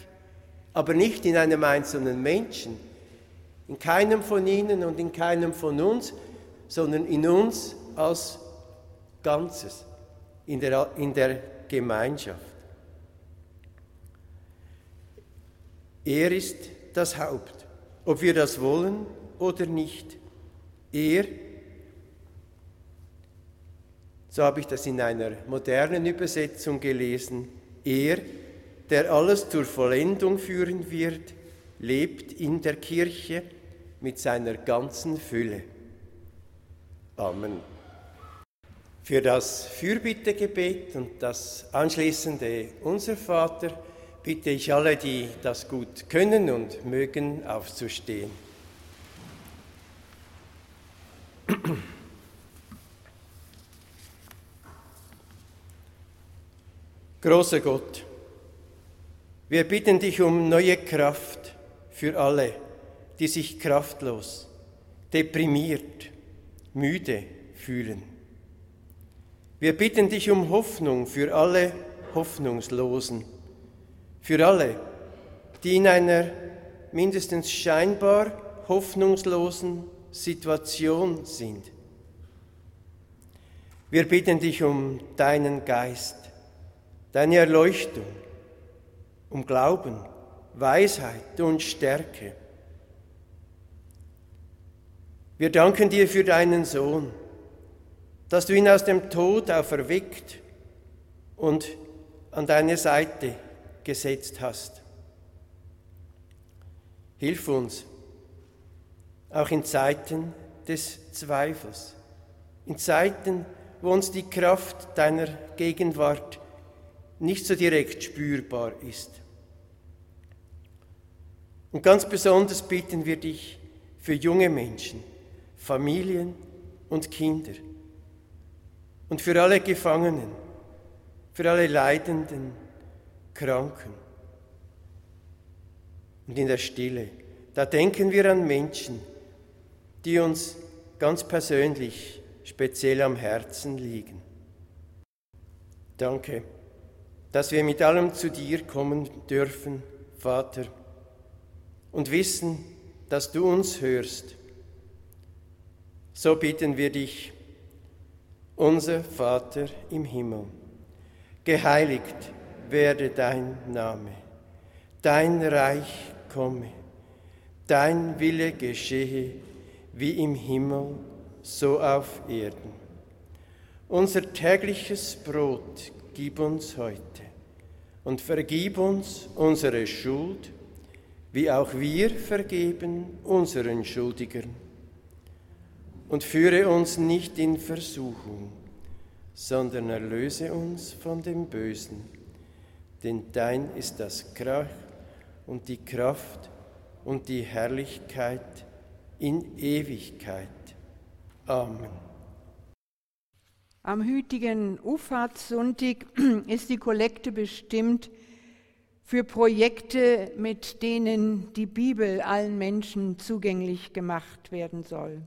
[0.74, 2.76] aber nicht in einem einzelnen Menschen,
[3.68, 6.12] in keinem von ihnen und in keinem von uns,
[6.66, 8.40] sondern in uns als
[9.22, 9.84] Ganzes,
[10.46, 12.40] in der, in der Gemeinschaft.
[16.04, 16.56] Er ist
[16.92, 17.64] das Haupt,
[18.04, 19.06] ob wir das wollen
[19.38, 20.16] oder nicht.
[20.92, 21.24] Er,
[24.28, 28.18] so habe ich das in einer modernen Übersetzung gelesen, er,
[28.90, 31.32] der alles zur Vollendung führen wird,
[31.78, 33.42] lebt in der Kirche
[34.00, 35.62] mit seiner ganzen Fülle.
[37.16, 37.60] Amen.
[39.04, 43.76] Für das Fürbittegebet und das anschließende Unser Vater
[44.22, 48.30] bitte ich alle, die das gut können und mögen, aufzustehen.
[57.22, 58.04] Großer Gott,
[59.48, 61.54] wir bitten dich um neue Kraft
[61.90, 62.52] für alle,
[63.20, 64.48] die sich kraftlos,
[65.12, 66.10] deprimiert,
[66.74, 67.22] müde
[67.54, 68.02] fühlen.
[69.60, 71.70] Wir bitten dich um Hoffnung für alle
[72.12, 73.24] Hoffnungslosen,
[74.20, 74.80] für alle,
[75.62, 76.28] die in einer
[76.90, 78.32] mindestens scheinbar
[78.66, 81.70] hoffnungslosen Situation sind.
[83.90, 86.21] Wir bitten dich um deinen Geist,
[87.12, 88.06] deine Erleuchtung,
[89.30, 89.96] um Glauben,
[90.54, 92.34] Weisheit und Stärke.
[95.38, 97.12] Wir danken dir für deinen Sohn,
[98.28, 100.38] dass du ihn aus dem Tod auferweckt
[101.36, 101.66] und
[102.30, 103.34] an deine Seite
[103.84, 104.80] gesetzt hast.
[107.18, 107.84] Hilf uns,
[109.30, 110.32] auch in Zeiten
[110.66, 111.94] des Zweifels,
[112.66, 113.44] in Zeiten,
[113.80, 116.38] wo uns die Kraft deiner Gegenwart
[117.22, 119.10] nicht so direkt spürbar ist.
[121.70, 123.58] Und ganz besonders bitten wir dich
[124.00, 125.02] für junge Menschen,
[125.56, 126.34] Familien
[126.90, 127.52] und Kinder
[129.08, 130.28] und für alle Gefangenen,
[131.32, 132.52] für alle Leidenden,
[133.32, 133.94] Kranken.
[136.26, 137.08] Und in der Stille,
[137.54, 139.00] da denken wir an Menschen,
[140.04, 140.56] die uns
[140.98, 144.20] ganz persönlich speziell am Herzen liegen.
[145.96, 146.42] Danke,
[147.32, 149.82] dass wir mit allem zu dir kommen dürfen,
[150.18, 150.66] Vater,
[151.90, 152.64] und wissen,
[153.08, 154.36] dass du uns hörst.
[156.12, 157.32] So bitten wir dich,
[158.54, 160.44] unser Vater im Himmel,
[161.44, 162.32] geheiligt
[162.68, 164.12] werde dein Name,
[165.00, 166.68] dein Reich komme,
[167.66, 169.32] dein Wille geschehe
[169.94, 170.96] wie im Himmel,
[171.42, 172.72] so auf Erden.
[173.88, 177.21] Unser tägliches Brot gib uns heute
[178.04, 180.50] und vergib uns unsere Schuld,
[181.32, 184.54] wie auch wir vergeben unseren Schuldigern.
[186.08, 188.52] Und führe uns nicht in Versuchung,
[189.34, 192.04] sondern erlöse uns von dem Bösen.
[193.02, 194.66] Denn dein ist das Krach
[195.46, 196.50] und die Kraft
[197.04, 198.66] und die Herrlichkeit
[199.18, 200.48] in Ewigkeit.
[201.46, 202.01] Amen.
[203.84, 206.06] Am hütigen Ufahrtssonntag
[206.46, 208.10] ist die Kollekte bestimmt
[209.02, 215.22] für Projekte, mit denen die Bibel allen Menschen zugänglich gemacht werden soll.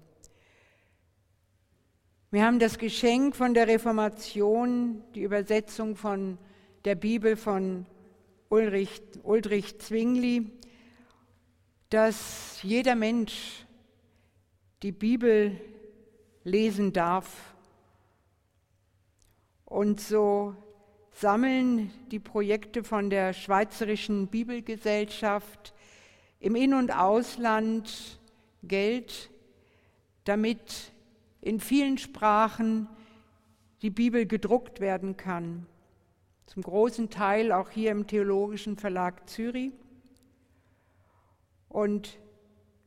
[2.32, 6.38] Wir haben das Geschenk von der Reformation, die Übersetzung von
[6.86, 7.86] der Bibel von
[8.48, 10.50] Ulrich, Ulrich Zwingli,
[11.90, 13.66] dass jeder Mensch
[14.82, 15.60] die Bibel
[16.46, 17.55] lesen darf.
[19.66, 20.56] Und so
[21.12, 25.74] sammeln die Projekte von der Schweizerischen Bibelgesellschaft
[26.40, 28.20] im In- und Ausland
[28.64, 29.30] Geld,
[30.26, 30.92] damit
[31.42, 32.88] in vielen Sprachen
[33.82, 35.66] die Bibel gedruckt werden kann.
[36.46, 39.74] Zum großen Teil auch hier im Theologischen Verlag Zürich.
[41.70, 42.20] Und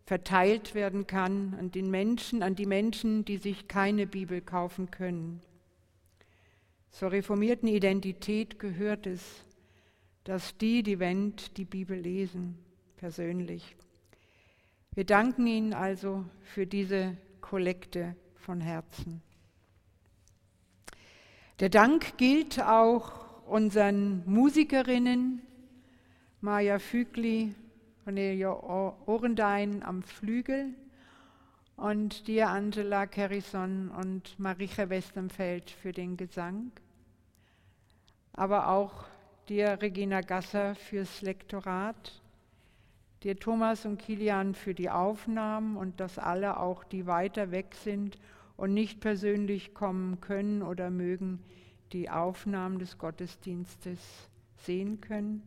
[0.07, 5.43] verteilt werden kann an den Menschen, an die Menschen, die sich keine Bibel kaufen können.
[6.91, 9.45] Zur reformierten Identität gehört es,
[10.25, 12.59] dass die, die Wend, die Bibel lesen,
[12.97, 13.77] persönlich.
[14.95, 19.23] Wir danken Ihnen also für diese Kollekte von Herzen.
[21.61, 25.43] Der Dank gilt auch unseren Musikerinnen,
[26.41, 27.55] Maja Fügli,
[28.05, 30.75] Cornelia Orendein am Flügel
[31.79, 36.73] und dir, Angela Carrison und Maricha Westenfeld für den Gesang.
[38.33, 39.05] Aber auch
[39.49, 42.21] dir, Regina Gasser, fürs Lektorat.
[43.23, 48.19] Dir, Thomas und Kilian, für die Aufnahmen und dass alle auch, die weiter weg sind
[48.57, 51.43] und nicht persönlich kommen können oder mögen,
[51.93, 55.43] die Aufnahmen des Gottesdienstes sehen können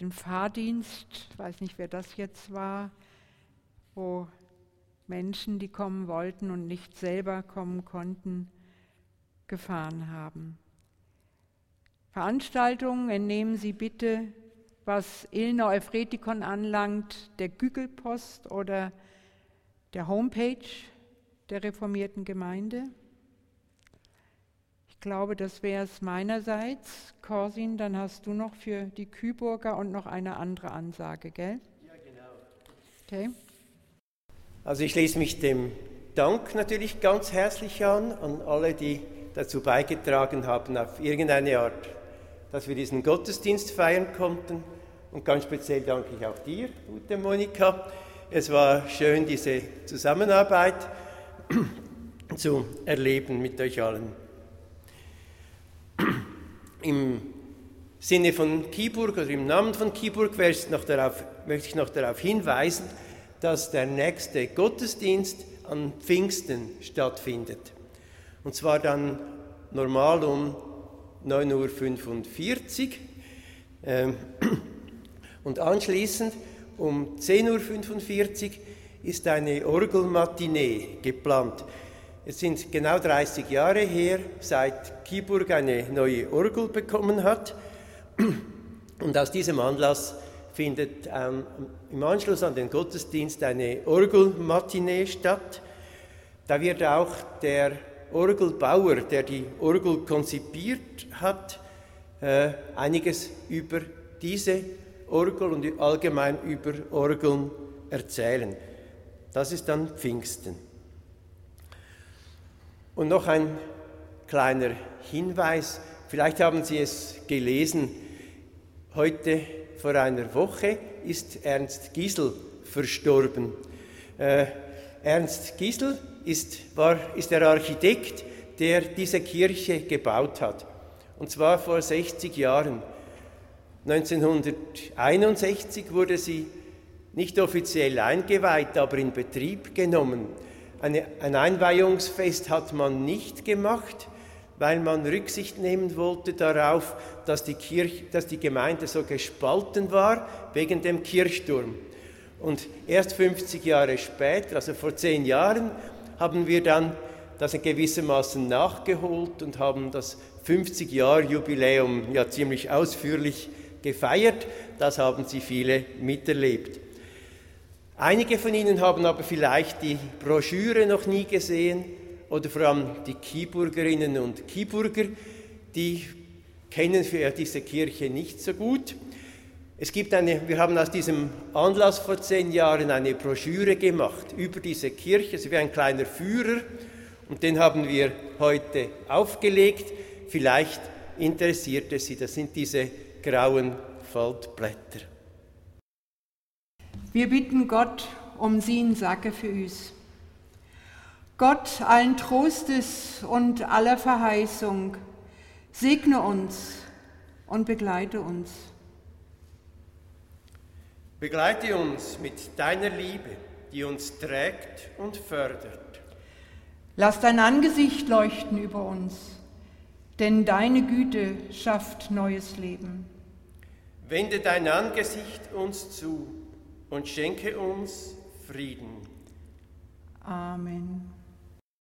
[0.00, 2.90] den Fahrdienst, weiß nicht, wer das jetzt war,
[3.98, 4.28] wo
[5.08, 8.48] Menschen, die kommen wollten und nicht selber kommen konnten,
[9.48, 10.56] gefahren haben.
[12.12, 14.28] Veranstaltungen entnehmen Sie bitte,
[14.84, 18.92] was Ilna Euphretikon anlangt, der Gügelpost oder
[19.94, 20.68] der Homepage
[21.50, 22.84] der reformierten Gemeinde.
[24.86, 27.14] Ich glaube, das wäre es meinerseits.
[27.20, 31.60] Corsin, dann hast du noch für die Küburger und noch eine andere Ansage, gell?
[31.84, 32.30] Ja, genau.
[33.04, 33.47] Okay.
[34.68, 35.72] Also ich schließe mich dem
[36.14, 39.00] Dank natürlich ganz herzlich an, an alle, die
[39.32, 41.88] dazu beigetragen haben, auf irgendeine Art,
[42.52, 44.62] dass wir diesen Gottesdienst feiern konnten.
[45.10, 47.90] Und ganz speziell danke ich auch dir, gute Monika.
[48.30, 50.74] Es war schön, diese Zusammenarbeit
[52.36, 54.12] zu erleben mit euch allen.
[56.82, 57.22] Im
[58.00, 62.84] Sinne von Kiburg oder im Namen von Kiburg möchte ich noch darauf hinweisen,
[63.40, 67.72] dass der nächste Gottesdienst an Pfingsten stattfindet.
[68.44, 69.18] Und zwar dann
[69.70, 70.56] normal um
[71.26, 72.92] 9.45 Uhr
[73.84, 74.16] ähm,
[75.44, 76.32] und anschließend
[76.78, 78.50] um 10.45 Uhr
[79.02, 81.64] ist eine Orgelmatinee geplant.
[82.24, 87.54] Es sind genau 30 Jahre her, seit Kiburg eine neue Orgel bekommen hat.
[89.00, 90.14] Und aus diesem Anlass
[90.58, 91.46] findet ähm,
[91.92, 95.62] im Anschluss an den Gottesdienst eine Orgelmatinee statt.
[96.48, 97.78] Da wird auch der
[98.12, 101.60] Orgelbauer, der die Orgel konzipiert hat,
[102.20, 103.82] äh, einiges über
[104.20, 104.64] diese
[105.06, 107.52] Orgel und allgemein über Orgeln
[107.88, 108.56] erzählen.
[109.32, 110.56] Das ist dann Pfingsten.
[112.96, 113.56] Und noch ein
[114.26, 114.72] kleiner
[115.08, 117.90] Hinweis, vielleicht haben Sie es gelesen,
[118.96, 122.32] heute vor einer Woche ist Ernst Giesel
[122.64, 123.52] verstorben.
[124.18, 124.46] Äh,
[125.02, 128.24] Ernst Giesel ist, war, ist der Architekt,
[128.58, 130.66] der diese Kirche gebaut hat.
[131.18, 132.82] Und zwar vor 60 Jahren.
[133.86, 136.46] 1961 wurde sie
[137.14, 140.26] nicht offiziell eingeweiht, aber in Betrieb genommen.
[140.80, 144.06] Eine, ein Einweihungsfest hat man nicht gemacht,
[144.58, 146.96] weil man Rücksicht nehmen wollte darauf,
[147.26, 151.74] dass die, Kirche, dass die Gemeinde so gespalten war wegen dem Kirchturm.
[152.40, 155.70] Und erst 50 Jahre später, also vor zehn Jahren,
[156.18, 156.92] haben wir dann
[157.38, 163.48] das gewissermaßen nachgeholt und haben das 50 Jahr Jubiläum ja ziemlich ausführlich
[163.82, 164.46] gefeiert.
[164.78, 166.80] Das haben Sie viele miterlebt.
[167.96, 171.84] Einige von Ihnen haben aber vielleicht die Broschüre noch nie gesehen
[172.30, 175.04] oder vor allem die Kieburgerinnen und Kieburger,
[175.74, 176.04] die
[176.70, 177.04] kennen
[177.36, 178.94] diese Kirche nicht so gut.
[179.80, 184.60] Es gibt eine, wir haben aus diesem Anlass vor zehn Jahren eine Broschüre gemacht über
[184.60, 186.62] diese Kirche, es wie ein kleiner Führer,
[187.28, 189.92] und den haben wir heute aufgelegt.
[190.28, 190.80] Vielleicht
[191.18, 192.90] interessiert es Sie, das sind diese
[193.22, 193.72] grauen
[194.12, 195.00] Faltblätter.
[197.12, 198.06] Wir bitten Gott
[198.38, 199.92] um sin Sacke für uns.
[201.38, 204.96] Gott allen Trostes und aller Verheißung,
[205.70, 206.82] segne uns
[207.46, 208.50] und begleite uns.
[211.20, 213.36] Begleite uns mit deiner Liebe,
[213.72, 216.00] die uns trägt und fördert.
[216.96, 219.14] Lass dein Angesicht leuchten über uns,
[220.18, 223.06] denn deine Güte schafft neues Leben.
[224.08, 226.26] Wende dein Angesicht uns zu
[226.90, 229.06] und schenke uns Frieden.
[230.24, 231.17] Amen.